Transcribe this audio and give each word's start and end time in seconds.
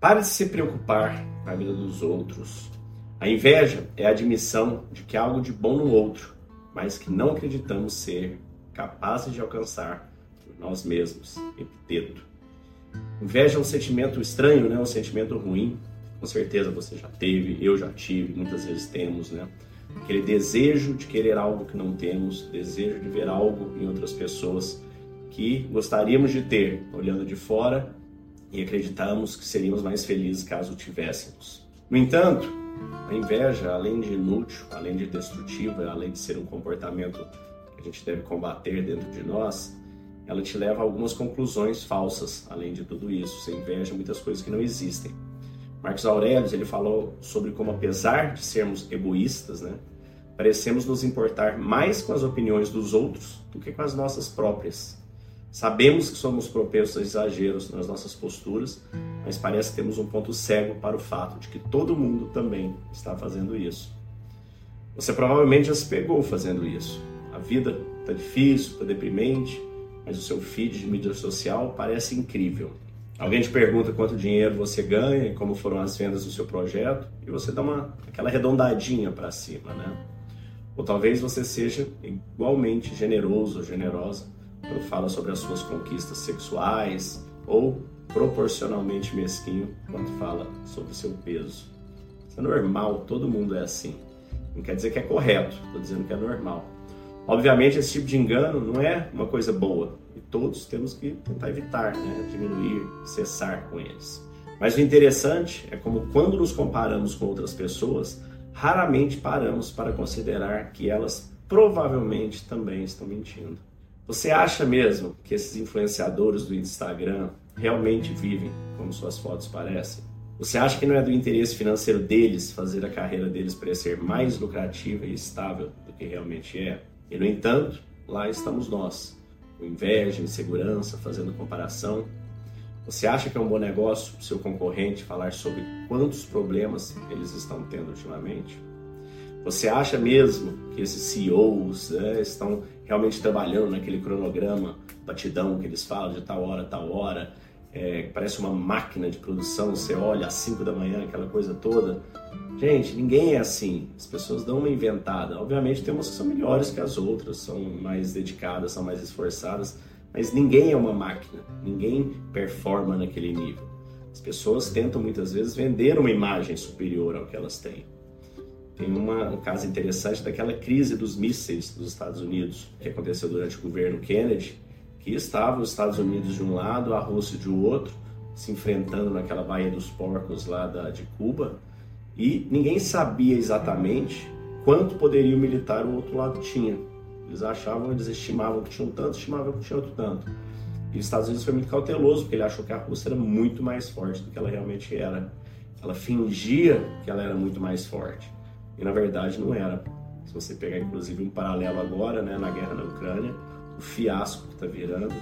Pare 0.00 0.22
de 0.22 0.28
se 0.28 0.46
preocupar 0.46 1.22
com 1.44 1.50
a 1.50 1.54
vida 1.54 1.74
dos 1.74 2.00
outros. 2.00 2.70
A 3.20 3.28
inveja 3.28 3.86
é 3.98 4.06
a 4.06 4.10
admissão 4.10 4.84
de 4.90 5.02
que 5.02 5.14
há 5.14 5.20
algo 5.20 5.42
de 5.42 5.52
bom 5.52 5.76
no 5.76 5.90
outro, 5.90 6.34
mas 6.74 6.96
que 6.96 7.12
não 7.12 7.32
acreditamos 7.32 7.92
ser 7.92 8.38
capazes 8.72 9.34
de 9.34 9.42
alcançar 9.42 10.10
por 10.42 10.58
nós 10.58 10.84
mesmos. 10.84 11.36
Epiteto. 11.58 12.24
Inveja 13.20 13.58
é 13.58 13.60
um 13.60 13.64
sentimento 13.64 14.22
estranho, 14.22 14.70
né? 14.70 14.78
um 14.78 14.86
sentimento 14.86 15.36
ruim. 15.36 15.78
Com 16.18 16.24
certeza 16.24 16.70
você 16.70 16.96
já 16.96 17.08
teve, 17.08 17.62
eu 17.62 17.76
já 17.76 17.90
tive, 17.92 18.32
muitas 18.32 18.64
vezes 18.64 18.86
temos, 18.86 19.30
né? 19.30 19.46
Aquele 19.96 20.22
desejo 20.22 20.94
de 20.94 21.06
querer 21.06 21.36
algo 21.36 21.66
que 21.66 21.76
não 21.76 21.92
temos, 21.94 22.48
desejo 22.48 23.00
de 23.00 23.08
ver 23.10 23.28
algo 23.28 23.76
em 23.78 23.86
outras 23.86 24.14
pessoas 24.14 24.82
que 25.30 25.68
gostaríamos 25.70 26.30
de 26.30 26.40
ter, 26.40 26.82
olhando 26.94 27.26
de 27.26 27.36
fora 27.36 27.99
e 28.52 28.62
acreditamos 28.62 29.36
que 29.36 29.44
seríamos 29.44 29.82
mais 29.82 30.04
felizes 30.04 30.42
caso 30.42 30.74
tivéssemos. 30.74 31.66
No 31.88 31.96
entanto, 31.96 32.46
a 33.08 33.14
inveja, 33.14 33.72
além 33.72 34.00
de 34.00 34.12
inútil, 34.12 34.64
além 34.70 34.96
de 34.96 35.06
destrutiva, 35.06 35.88
além 35.90 36.12
de 36.12 36.18
ser 36.18 36.38
um 36.38 36.44
comportamento 36.44 37.18
que 37.74 37.80
a 37.80 37.84
gente 37.84 38.04
deve 38.04 38.22
combater 38.22 38.84
dentro 38.84 39.10
de 39.10 39.22
nós, 39.22 39.76
ela 40.26 40.42
te 40.42 40.56
leva 40.56 40.80
a 40.80 40.82
algumas 40.82 41.12
conclusões 41.12 41.82
falsas, 41.82 42.46
além 42.48 42.72
de 42.72 42.84
tudo 42.84 43.10
isso. 43.10 43.40
Você 43.40 43.52
inveja 43.52 43.94
muitas 43.94 44.20
coisas 44.20 44.42
que 44.42 44.50
não 44.50 44.60
existem. 44.60 45.12
Marcos 45.82 46.04
Aurelius 46.06 46.52
ele 46.52 46.64
falou 46.64 47.16
sobre 47.20 47.52
como, 47.52 47.70
apesar 47.72 48.34
de 48.34 48.44
sermos 48.44 48.90
egoístas, 48.92 49.62
né, 49.62 49.74
parecemos 50.36 50.84
nos 50.84 51.02
importar 51.02 51.58
mais 51.58 52.02
com 52.02 52.12
as 52.12 52.22
opiniões 52.22 52.68
dos 52.68 52.94
outros 52.94 53.42
do 53.50 53.58
que 53.58 53.72
com 53.72 53.82
as 53.82 53.94
nossas 53.94 54.28
próprias. 54.28 54.99
Sabemos 55.50 56.10
que 56.10 56.16
somos 56.16 56.46
propensos 56.46 56.96
a 56.96 57.00
exageros 57.00 57.70
nas 57.70 57.88
nossas 57.88 58.14
posturas, 58.14 58.80
mas 59.24 59.36
parece 59.36 59.70
que 59.70 59.76
temos 59.76 59.98
um 59.98 60.06
ponto 60.06 60.32
cego 60.32 60.76
para 60.76 60.94
o 60.94 60.98
fato 60.98 61.40
de 61.40 61.48
que 61.48 61.58
todo 61.58 61.96
mundo 61.96 62.26
também 62.32 62.74
está 62.92 63.16
fazendo 63.16 63.56
isso. 63.56 63.92
Você 64.94 65.12
provavelmente 65.12 65.66
já 65.66 65.74
se 65.74 65.86
pegou 65.86 66.22
fazendo 66.22 66.64
isso. 66.64 67.02
A 67.32 67.38
vida 67.38 67.76
está 68.00 68.12
difícil, 68.12 68.74
está 68.74 68.84
deprimente, 68.84 69.60
mas 70.06 70.16
o 70.16 70.22
seu 70.22 70.40
feed 70.40 70.78
de 70.78 70.86
mídia 70.86 71.12
social 71.14 71.74
parece 71.76 72.14
incrível. 72.14 72.70
Alguém 73.18 73.40
te 73.40 73.50
pergunta 73.50 73.92
quanto 73.92 74.16
dinheiro 74.16 74.54
você 74.54 74.82
ganha 74.82 75.26
e 75.26 75.34
como 75.34 75.56
foram 75.56 75.80
as 75.80 75.96
vendas 75.96 76.24
do 76.24 76.30
seu 76.30 76.46
projeto 76.46 77.08
e 77.26 77.30
você 77.30 77.50
dá 77.50 77.60
uma 77.60 77.94
aquela 78.06 78.28
arredondadinha 78.28 79.10
para 79.10 79.30
cima, 79.32 79.74
né? 79.74 80.06
Ou 80.76 80.84
talvez 80.84 81.20
você 81.20 81.44
seja 81.44 81.88
igualmente 82.02 82.94
generoso 82.94 83.58
ou 83.58 83.64
generosa 83.64 84.26
quando 84.70 84.82
fala 84.88 85.08
sobre 85.08 85.32
as 85.32 85.40
suas 85.40 85.62
conquistas 85.62 86.18
sexuais 86.18 87.26
ou 87.46 87.82
proporcionalmente 88.08 89.14
mesquinho 89.14 89.74
quando 89.90 90.08
fala 90.18 90.46
sobre 90.64 90.92
o 90.92 90.94
seu 90.94 91.10
peso. 91.24 91.66
Isso 92.28 92.38
é 92.38 92.42
normal, 92.42 93.00
todo 93.06 93.28
mundo 93.28 93.56
é 93.56 93.60
assim. 93.60 93.96
Não 94.54 94.62
quer 94.62 94.76
dizer 94.76 94.92
que 94.92 94.98
é 94.98 95.02
correto, 95.02 95.56
estou 95.66 95.80
dizendo 95.80 96.04
que 96.04 96.12
é 96.12 96.16
normal. 96.16 96.64
Obviamente, 97.26 97.78
esse 97.78 97.92
tipo 97.92 98.06
de 98.06 98.16
engano 98.16 98.60
não 98.60 98.80
é 98.80 99.08
uma 99.12 99.26
coisa 99.26 99.52
boa 99.52 99.98
e 100.16 100.20
todos 100.20 100.64
temos 100.66 100.94
que 100.94 101.10
tentar 101.10 101.50
evitar, 101.50 101.94
né? 101.94 102.28
diminuir, 102.30 102.88
cessar 103.04 103.68
com 103.70 103.78
eles. 103.78 104.24
Mas 104.58 104.76
o 104.76 104.80
interessante 104.80 105.66
é 105.70 105.76
como, 105.76 106.08
quando 106.12 106.36
nos 106.36 106.52
comparamos 106.52 107.14
com 107.14 107.26
outras 107.26 107.54
pessoas, 107.54 108.22
raramente 108.52 109.16
paramos 109.16 109.70
para 109.70 109.92
considerar 109.92 110.72
que 110.72 110.90
elas 110.90 111.32
provavelmente 111.48 112.46
também 112.46 112.84
estão 112.84 113.06
mentindo. 113.06 113.58
Você 114.10 114.32
acha 114.32 114.66
mesmo 114.66 115.16
que 115.22 115.34
esses 115.34 115.54
influenciadores 115.54 116.44
do 116.44 116.52
Instagram 116.52 117.30
realmente 117.56 118.12
vivem 118.12 118.50
como 118.76 118.92
suas 118.92 119.16
fotos 119.16 119.46
parecem? 119.46 120.02
Você 120.36 120.58
acha 120.58 120.80
que 120.80 120.84
não 120.84 120.96
é 120.96 121.00
do 121.00 121.12
interesse 121.12 121.54
financeiro 121.54 122.00
deles 122.00 122.50
fazer 122.50 122.84
a 122.84 122.90
carreira 122.90 123.28
deles 123.28 123.54
parecer 123.54 124.02
mais 124.02 124.36
lucrativa 124.36 125.06
e 125.06 125.14
estável 125.14 125.70
do 125.86 125.92
que 125.92 126.04
realmente 126.06 126.58
é? 126.58 126.82
E, 127.08 127.16
no 127.16 127.24
entanto, 127.24 127.80
lá 128.08 128.28
estamos 128.28 128.68
nós, 128.68 129.16
com 129.56 129.64
inveja, 129.64 130.20
insegurança, 130.20 130.98
fazendo 130.98 131.32
comparação. 131.34 132.08
Você 132.86 133.06
acha 133.06 133.30
que 133.30 133.38
é 133.38 133.40
um 133.40 133.46
bom 133.46 133.60
negócio 133.60 134.20
seu 134.20 134.40
concorrente 134.40 135.04
falar 135.04 135.32
sobre 135.32 135.62
quantos 135.86 136.24
problemas 136.24 136.96
eles 137.12 137.32
estão 137.32 137.62
tendo 137.68 137.90
ultimamente? 137.90 138.58
Você 139.44 139.68
acha 139.68 139.96
mesmo 139.96 140.58
que 140.74 140.82
esses 140.82 141.00
CEOs 141.00 141.90
né, 141.90 142.20
estão 142.20 142.64
realmente 142.90 143.22
trabalhando 143.22 143.70
naquele 143.70 144.00
cronograma 144.00 144.76
batidão 145.06 145.60
que 145.60 145.64
eles 145.64 145.84
falam 145.84 146.12
de 146.12 146.22
tal 146.22 146.42
hora, 146.42 146.64
tal 146.64 146.90
hora? 146.92 147.32
É, 147.72 148.10
parece 148.12 148.40
uma 148.40 148.50
máquina 148.50 149.08
de 149.08 149.16
produção, 149.18 149.70
você 149.76 149.94
olha 149.94 150.26
às 150.26 150.34
5 150.34 150.64
da 150.64 150.72
manhã, 150.72 151.04
aquela 151.04 151.28
coisa 151.28 151.54
toda. 151.54 152.02
Gente, 152.58 152.96
ninguém 152.96 153.34
é 153.34 153.38
assim. 153.38 153.90
As 153.96 154.06
pessoas 154.06 154.44
dão 154.44 154.58
uma 154.58 154.68
inventada. 154.68 155.40
Obviamente 155.40 155.84
tem 155.84 155.94
umas 155.94 156.08
que 156.08 156.16
são 156.16 156.26
melhores 156.26 156.70
que 156.70 156.80
as 156.80 156.98
outras, 156.98 157.36
são 157.36 157.60
mais 157.60 158.12
dedicadas, 158.12 158.72
são 158.72 158.82
mais 158.82 159.00
esforçadas, 159.00 159.78
mas 160.12 160.34
ninguém 160.34 160.72
é 160.72 160.76
uma 160.76 160.92
máquina. 160.92 161.44
Ninguém 161.62 162.12
performa 162.32 162.96
naquele 162.96 163.32
nível. 163.32 163.70
As 164.12 164.20
pessoas 164.20 164.68
tentam 164.70 165.00
muitas 165.00 165.32
vezes 165.32 165.54
vender 165.54 165.96
uma 165.96 166.10
imagem 166.10 166.56
superior 166.56 167.14
ao 167.14 167.26
que 167.26 167.36
elas 167.36 167.60
têm. 167.60 167.86
Tem 168.80 168.90
uma, 168.90 169.28
um 169.28 169.36
caso 169.36 169.66
interessante 169.66 170.22
daquela 170.22 170.54
crise 170.54 170.96
dos 170.96 171.14
mísseis 171.14 171.74
dos 171.76 171.88
Estados 171.88 172.22
Unidos, 172.22 172.70
que 172.80 172.88
aconteceu 172.88 173.28
durante 173.28 173.58
o 173.58 173.60
governo 173.60 173.98
Kennedy, 173.98 174.58
que 175.00 175.14
estavam 175.14 175.60
os 175.60 175.68
Estados 175.68 175.98
Unidos 175.98 176.34
de 176.36 176.42
um 176.42 176.54
lado, 176.54 176.94
a 176.94 176.98
Rússia 176.98 177.38
de 177.38 177.50
outro, 177.50 177.92
se 178.34 178.50
enfrentando 178.50 179.10
naquela 179.10 179.42
Baía 179.42 179.70
dos 179.70 179.90
Porcos 179.90 180.46
lá 180.46 180.66
da, 180.66 180.88
de 180.88 181.02
Cuba, 181.18 181.58
e 182.16 182.48
ninguém 182.50 182.78
sabia 182.78 183.36
exatamente 183.36 184.26
quanto 184.64 184.94
poderio 184.94 185.36
militar 185.36 185.84
o 185.84 185.96
outro 185.96 186.16
lado 186.16 186.40
tinha. 186.40 186.78
Eles 187.28 187.42
achavam, 187.42 187.92
eles 187.92 188.06
estimavam 188.06 188.62
que 188.62 188.70
tinham 188.70 188.90
tanto, 188.90 189.18
estimavam 189.18 189.52
que 189.52 189.60
tinha 189.60 189.76
outro 189.76 189.92
tanto. 189.94 190.26
E 190.94 190.98
os 190.98 191.04
Estados 191.04 191.28
Unidos 191.28 191.44
foi 191.44 191.52
muito 191.52 191.68
cauteloso, 191.68 192.22
porque 192.22 192.36
ele 192.36 192.44
achou 192.44 192.64
que 192.64 192.72
a 192.72 192.78
Rússia 192.78 193.10
era 193.10 193.16
muito 193.16 193.62
mais 193.62 193.90
forte 193.90 194.22
do 194.22 194.30
que 194.30 194.38
ela 194.38 194.48
realmente 194.48 194.96
era. 194.96 195.30
Ela 195.82 195.94
fingia 195.94 196.82
que 197.04 197.10
ela 197.10 197.22
era 197.22 197.34
muito 197.34 197.60
mais 197.60 197.84
forte. 197.84 198.39
E 198.80 198.84
na 198.84 198.92
verdade 198.92 199.38
não 199.38 199.54
era. 199.54 199.84
Se 200.24 200.34
você 200.34 200.54
pegar 200.54 200.78
inclusive 200.78 201.22
um 201.22 201.30
paralelo 201.30 201.80
agora, 201.80 202.22
né, 202.22 202.38
na 202.38 202.50
guerra 202.50 202.74
na 202.74 202.84
Ucrânia, 202.84 203.34
o 203.76 203.80
fiasco 203.80 204.48
que 204.48 204.54
está 204.54 204.66
virando, 204.66 205.14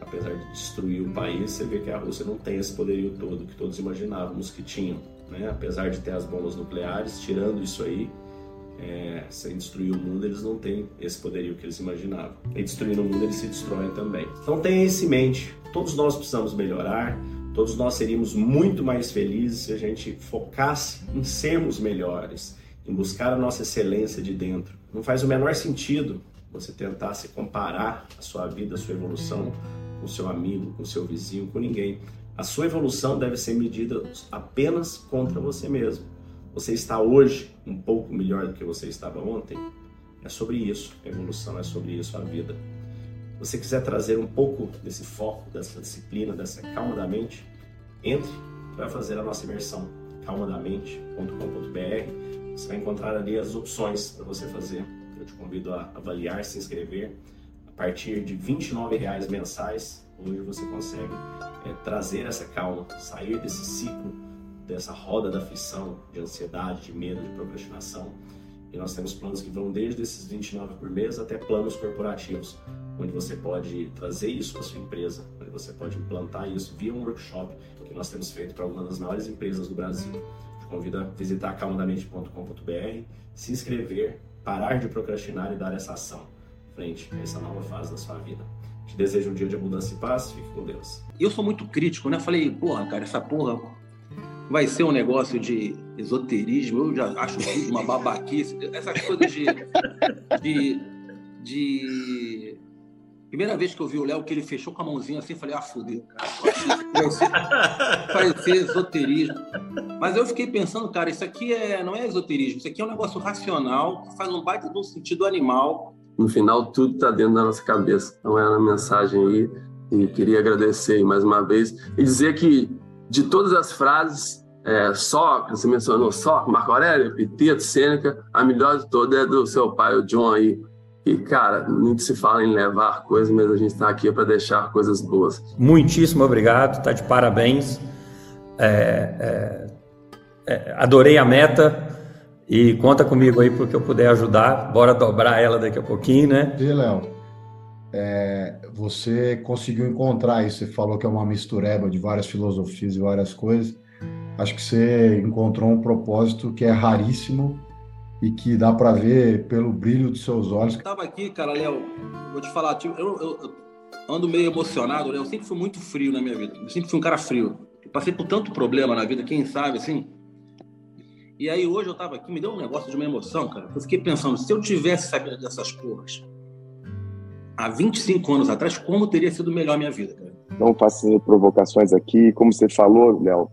apesar 0.00 0.34
de 0.34 0.48
destruir 0.50 1.02
o 1.02 1.10
país, 1.10 1.52
você 1.52 1.64
vê 1.64 1.78
que 1.78 1.90
a 1.90 1.98
Rússia 1.98 2.24
não 2.24 2.36
tem 2.36 2.56
esse 2.56 2.72
poderio 2.72 3.10
todo 3.18 3.46
que 3.46 3.54
todos 3.54 3.78
imaginávamos 3.78 4.50
que 4.50 4.62
tinham 4.62 4.98
né? 5.30 5.48
apesar 5.48 5.90
de 5.90 6.00
ter 6.00 6.12
as 6.12 6.24
bombas 6.24 6.56
nucleares, 6.56 7.20
tirando 7.20 7.62
isso 7.62 7.82
aí, 7.82 8.10
é, 8.80 9.24
sem 9.28 9.56
destruir 9.56 9.92
o 9.92 9.98
mundo, 9.98 10.24
eles 10.24 10.42
não 10.42 10.56
têm 10.56 10.88
esse 11.00 11.18
poderio 11.18 11.54
que 11.56 11.66
eles 11.66 11.78
imaginavam. 11.78 12.36
E 12.54 12.62
destruindo 12.62 13.02
o 13.02 13.04
mundo, 13.04 13.24
eles 13.24 13.36
se 13.36 13.46
destroem 13.46 13.90
também. 13.90 14.26
Então 14.42 14.60
tenha 14.60 14.84
isso 14.84 15.04
em 15.04 15.08
mente. 15.08 15.54
Todos 15.72 15.96
nós 15.96 16.16
precisamos 16.16 16.54
melhorar, 16.54 17.18
todos 17.54 17.76
nós 17.76 17.94
seríamos 17.94 18.34
muito 18.34 18.82
mais 18.82 19.10
felizes 19.10 19.60
se 19.60 19.72
a 19.72 19.76
gente 19.76 20.12
focasse 20.12 21.00
em 21.14 21.24
sermos 21.24 21.80
melhores, 21.80 22.56
em 22.88 22.94
buscar 22.94 23.34
a 23.34 23.36
nossa 23.36 23.62
excelência 23.62 24.22
de 24.22 24.32
dentro. 24.32 24.78
Não 24.92 25.02
faz 25.02 25.22
o 25.22 25.28
menor 25.28 25.54
sentido 25.54 26.22
você 26.50 26.72
tentar 26.72 27.12
se 27.12 27.28
comparar 27.28 28.08
a 28.18 28.22
sua 28.22 28.46
vida, 28.46 28.74
a 28.74 28.78
sua 28.78 28.94
evolução 28.94 29.52
com 30.00 30.08
seu 30.08 30.28
amigo, 30.28 30.72
com 30.72 30.84
seu 30.84 31.04
vizinho, 31.04 31.48
com 31.48 31.58
ninguém. 31.58 32.00
A 32.36 32.42
sua 32.42 32.64
evolução 32.64 33.18
deve 33.18 33.36
ser 33.36 33.54
medida 33.54 34.02
apenas 34.32 34.96
contra 34.96 35.38
você 35.38 35.68
mesmo. 35.68 36.06
Você 36.54 36.72
está 36.72 37.00
hoje 37.00 37.54
um 37.66 37.80
pouco 37.80 38.12
melhor 38.12 38.46
do 38.46 38.54
que 38.54 38.64
você 38.64 38.88
estava 38.88 39.20
ontem? 39.20 39.58
É 40.24 40.28
sobre 40.28 40.56
isso. 40.56 40.96
A 41.04 41.08
evolução 41.08 41.58
é 41.58 41.62
sobre 41.62 41.92
isso, 41.92 42.16
a 42.16 42.20
vida. 42.20 42.56
Se 43.34 43.38
você 43.38 43.58
quiser 43.58 43.82
trazer 43.82 44.18
um 44.18 44.26
pouco 44.26 44.68
desse 44.82 45.04
foco, 45.04 45.48
dessa 45.50 45.80
disciplina, 45.80 46.32
dessa 46.32 46.62
calma 46.62 46.96
da 46.96 47.06
mente, 47.06 47.44
entre 48.02 48.30
para 48.74 48.88
fazer 48.88 49.18
a 49.18 49.22
nossa 49.22 49.44
imersão 49.44 49.88
calmadamente.com.br. 50.24 52.47
Você 52.58 52.66
vai 52.66 52.76
encontrar 52.78 53.16
ali 53.16 53.38
as 53.38 53.54
opções 53.54 54.10
para 54.10 54.24
você 54.24 54.48
fazer. 54.48 54.84
Eu 55.16 55.24
te 55.24 55.32
convido 55.34 55.72
a 55.72 55.92
avaliar, 55.94 56.44
se 56.44 56.58
inscrever. 56.58 57.16
A 57.68 57.70
partir 57.70 58.24
de 58.24 58.34
R$ 58.34 58.54
29,00 58.54 59.30
mensais, 59.30 60.04
hoje 60.18 60.40
você 60.40 60.66
consegue 60.66 61.14
é, 61.64 61.72
trazer 61.84 62.26
essa 62.26 62.46
calma, 62.46 62.84
sair 62.98 63.38
desse 63.38 63.64
ciclo, 63.64 64.12
dessa 64.66 64.90
roda 64.90 65.30
da 65.30 65.38
aflição, 65.38 66.00
de 66.12 66.18
ansiedade, 66.18 66.86
de 66.86 66.92
medo, 66.92 67.22
de 67.22 67.28
procrastinação. 67.28 68.12
E 68.72 68.76
nós 68.76 68.92
temos 68.92 69.14
planos 69.14 69.40
que 69.40 69.50
vão 69.50 69.70
desde 69.70 70.02
esses 70.02 70.26
29 70.26 70.74
por 70.74 70.90
mês 70.90 71.20
até 71.20 71.38
planos 71.38 71.76
corporativos, 71.76 72.58
onde 72.98 73.12
você 73.12 73.36
pode 73.36 73.88
trazer 73.94 74.30
isso 74.30 74.54
para 74.54 74.64
sua 74.64 74.80
empresa, 74.80 75.24
onde 75.40 75.50
você 75.50 75.72
pode 75.72 75.96
implantar 75.96 76.50
isso 76.50 76.74
via 76.76 76.92
um 76.92 77.04
workshop 77.04 77.54
que 77.84 77.94
nós 77.94 78.10
temos 78.10 78.32
feito 78.32 78.52
para 78.52 78.64
algumas 78.64 78.88
das 78.88 78.98
maiores 78.98 79.28
empresas 79.28 79.68
do 79.68 79.76
Brasil. 79.76 80.10
Convido 80.68 80.98
a 80.98 81.04
visitar 81.04 81.56
calmadamente.com.br, 81.56 83.02
se 83.34 83.52
inscrever, 83.52 84.20
parar 84.44 84.78
de 84.78 84.88
procrastinar 84.88 85.52
e 85.52 85.56
dar 85.56 85.72
essa 85.74 85.94
ação 85.94 86.26
frente 86.74 87.08
a 87.12 87.18
essa 87.20 87.40
nova 87.40 87.60
fase 87.62 87.90
da 87.90 87.96
sua 87.96 88.16
vida. 88.18 88.44
Te 88.86 88.96
desejo 88.96 89.30
um 89.30 89.34
dia 89.34 89.46
de 89.46 89.56
abundância 89.56 89.94
e 89.94 89.98
paz. 89.98 90.30
Fique 90.32 90.48
com 90.54 90.64
Deus. 90.64 91.02
Eu 91.18 91.30
sou 91.30 91.44
muito 91.44 91.66
crítico, 91.66 92.08
né? 92.08 92.20
Falei, 92.20 92.50
porra, 92.50 92.86
cara, 92.86 93.02
essa 93.02 93.20
porra 93.20 93.60
vai 94.48 94.66
ser 94.66 94.84
um 94.84 94.92
negócio 94.92 95.38
de 95.38 95.74
esoterismo, 95.98 96.84
eu 96.84 96.96
já 96.96 97.12
acho 97.20 97.38
uma 97.68 97.82
babaquice. 97.82 98.56
Essas 98.72 99.00
coisas 99.02 99.30
de, 99.30 99.44
de, 100.40 100.80
de... 101.42 102.58
Primeira 103.28 103.56
vez 103.56 103.74
que 103.74 103.80
eu 103.80 103.86
vi 103.86 103.98
o 103.98 104.04
Léo, 104.04 104.24
que 104.24 104.32
ele 104.32 104.42
fechou 104.42 104.72
com 104.72 104.80
a 104.80 104.84
mãozinha 104.84 105.18
assim, 105.18 105.34
falei, 105.34 105.54
ah, 105.54 105.60
fudeu, 105.60 106.02
cara. 106.16 106.28
Ser 108.42 108.56
esoterismo. 108.64 109.34
Mas 110.00 110.16
eu 110.16 110.24
fiquei 110.26 110.46
pensando, 110.46 110.88
cara, 110.90 111.10
isso 111.10 111.22
aqui 111.22 111.52
é, 111.52 111.84
não 111.84 111.94
é 111.94 112.06
esoterismo, 112.06 112.58
isso 112.58 112.68
aqui 112.68 112.80
é 112.80 112.84
um 112.84 112.88
negócio 112.88 113.20
racional, 113.20 114.02
que 114.02 114.16
faz 114.16 114.32
um 114.32 114.42
baita 114.42 114.70
de 114.70 114.78
um 114.78 114.82
sentido 114.82 115.26
animal. 115.26 115.94
No 116.16 116.28
final, 116.28 116.72
tudo 116.72 116.94
está 116.94 117.10
dentro 117.10 117.34
da 117.34 117.44
nossa 117.44 117.62
cabeça. 117.62 118.16
Então, 118.18 118.38
era 118.38 118.56
a 118.56 118.60
mensagem 118.60 119.26
aí. 119.26 119.50
E 119.90 120.06
queria 120.08 120.38
agradecer 120.38 121.02
mais 121.04 121.24
uma 121.24 121.40
vez 121.42 121.72
e 121.96 122.02
dizer 122.02 122.34
que 122.34 122.70
de 123.10 123.24
todas 123.24 123.52
as 123.52 123.72
frases, 123.72 124.44
é, 124.64 124.92
só, 124.92 125.46
você 125.48 125.66
mencionou 125.66 126.12
só, 126.12 126.46
Marco 126.46 126.72
Aurélio, 126.72 127.18
Epiteto, 127.18 127.62
Sêneca, 127.62 128.22
a 128.32 128.44
melhor 128.44 128.78
de 128.78 128.90
todas 128.90 129.18
é 129.18 129.26
do 129.26 129.46
seu 129.46 129.72
pai, 129.72 129.94
o 129.94 130.04
John 130.04 130.32
aí. 130.32 130.60
E, 131.08 131.16
cara, 131.16 131.66
muito 131.66 132.02
se 132.02 132.14
fala 132.14 132.44
em 132.44 132.52
levar 132.52 133.04
coisas, 133.04 133.30
mas 133.30 133.50
a 133.50 133.56
gente 133.56 133.72
está 133.72 133.88
aqui 133.88 134.12
para 134.12 134.24
deixar 134.24 134.70
coisas 134.70 135.00
boas. 135.00 135.42
Muitíssimo 135.58 136.22
obrigado, 136.22 136.82
tá 136.82 136.92
de 136.92 137.02
parabéns. 137.02 137.80
É, 138.58 139.66
é, 140.46 140.52
é 140.52 140.74
adorei 140.76 141.16
a 141.16 141.24
meta 141.24 141.88
e 142.46 142.74
conta 142.74 143.06
comigo 143.06 143.40
aí 143.40 143.48
porque 143.48 143.74
eu 143.74 143.80
puder 143.80 144.08
ajudar. 144.08 144.70
Bora 144.70 144.92
dobrar 144.92 145.40
ela 145.40 145.58
daqui 145.58 145.78
a 145.78 145.82
pouquinho, 145.82 146.28
né? 146.28 146.54
E, 146.58 146.64
Léo, 146.64 147.00
é, 147.90 148.56
você 148.74 149.36
conseguiu 149.36 149.88
encontrar 149.88 150.46
isso. 150.46 150.58
Você 150.58 150.66
falou 150.66 150.98
que 150.98 151.06
é 151.06 151.08
uma 151.08 151.24
mistureba 151.24 151.88
de 151.88 151.96
várias 151.96 152.26
filosofias 152.26 152.96
e 152.96 152.98
várias 152.98 153.32
coisas. 153.32 153.74
Acho 154.36 154.54
que 154.54 154.60
você 154.60 155.22
encontrou 155.24 155.70
um 155.70 155.80
propósito 155.80 156.52
que 156.52 156.66
é 156.66 156.70
raríssimo 156.70 157.58
e 158.20 158.30
que 158.30 158.56
dá 158.56 158.72
para 158.72 158.92
ver 158.92 159.46
pelo 159.46 159.72
brilho 159.72 160.10
dos 160.10 160.24
seus 160.24 160.50
olhos. 160.50 160.74
Eu 160.74 160.82
tava 160.82 161.02
aqui, 161.02 161.30
cara, 161.30 161.52
Léo, 161.52 161.80
vou 162.32 162.40
te 162.40 162.52
falar, 162.52 162.74
tipo, 162.74 162.98
eu, 162.98 163.16
eu, 163.16 163.38
eu, 163.42 163.54
ando 164.08 164.28
meio 164.28 164.50
emocionado, 164.50 165.10
Léo. 165.10 165.22
Eu 165.22 165.26
sempre 165.26 165.46
fui 165.46 165.56
muito 165.56 165.78
frio 165.78 166.12
na 166.12 166.20
minha 166.20 166.36
vida. 166.36 166.56
Eu 166.56 166.68
sempre 166.68 166.90
fui 166.90 166.98
um 166.98 167.02
cara 167.02 167.18
frio. 167.18 167.58
Eu 167.82 167.90
passei 167.90 168.12
por 168.12 168.26
tanto 168.26 168.52
problema 168.52 168.94
na 168.94 169.04
vida, 169.04 169.22
quem 169.22 169.44
sabe, 169.46 169.78
assim. 169.78 170.08
E 171.38 171.48
aí 171.48 171.64
hoje 171.66 171.88
eu 171.88 171.94
tava 171.94 172.16
aqui, 172.16 172.32
me 172.32 172.40
deu 172.40 172.50
um 172.50 172.56
negócio 172.56 172.90
de 172.90 172.96
uma 172.96 173.04
emoção, 173.04 173.48
cara. 173.48 173.70
Eu 173.72 173.80
fiquei 173.80 173.98
pensando, 173.98 174.36
se 174.36 174.52
eu 174.52 174.60
tivesse 174.60 175.08
sabido 175.08 175.38
dessas 175.38 175.70
porras, 175.70 176.24
há 177.56 177.68
25 177.68 178.34
anos 178.34 178.50
atrás, 178.50 178.76
como 178.76 179.06
teria 179.06 179.30
sido 179.30 179.52
melhor 179.52 179.74
a 179.74 179.78
minha 179.78 179.90
vida, 179.90 180.14
cara? 180.14 180.36
Não 180.58 180.74
faço 180.74 181.20
provocações 181.20 181.92
aqui. 181.92 182.32
Como 182.32 182.52
você 182.52 182.68
falou, 182.68 183.22
Léo, 183.22 183.48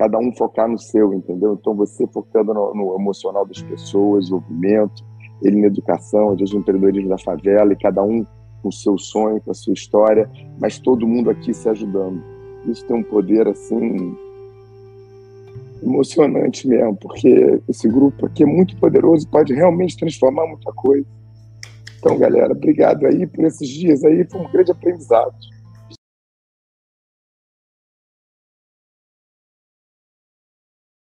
cada 0.00 0.18
um 0.18 0.32
focar 0.32 0.66
no 0.66 0.78
seu, 0.78 1.12
entendeu? 1.12 1.58
Então, 1.60 1.74
você 1.74 2.06
focando 2.06 2.54
no, 2.54 2.74
no 2.74 2.94
emocional 2.94 3.44
das 3.44 3.60
pessoas, 3.60 4.24
desenvolvimento, 4.24 5.04
ele 5.42 5.60
na 5.60 5.66
educação, 5.66 6.30
às 6.30 6.38
vezes 6.38 6.54
no 6.54 6.60
empreendedorismo 6.60 7.10
da 7.10 7.18
favela, 7.18 7.74
e 7.74 7.76
cada 7.76 8.02
um 8.02 8.24
com 8.62 8.70
o 8.70 8.72
seu 8.72 8.96
sonho, 8.96 9.42
com 9.42 9.50
a 9.50 9.54
sua 9.54 9.74
história, 9.74 10.30
mas 10.58 10.78
todo 10.78 11.06
mundo 11.06 11.28
aqui 11.28 11.52
se 11.52 11.68
ajudando. 11.68 12.22
Isso 12.66 12.86
tem 12.86 12.96
um 12.96 13.02
poder, 13.02 13.46
assim, 13.46 14.16
emocionante 15.82 16.66
mesmo, 16.66 16.96
porque 16.96 17.60
esse 17.68 17.86
grupo 17.86 18.24
aqui 18.24 18.42
é 18.42 18.46
muito 18.46 18.78
poderoso, 18.78 19.28
pode 19.28 19.52
realmente 19.52 19.98
transformar 19.98 20.46
muita 20.46 20.72
coisa. 20.72 21.06
Então, 21.98 22.18
galera, 22.18 22.52
obrigado 22.52 23.04
aí 23.04 23.26
por 23.26 23.44
esses 23.44 23.68
dias 23.68 24.02
aí, 24.02 24.26
foi 24.30 24.40
um 24.40 24.50
grande 24.50 24.72
aprendizado. 24.72 25.34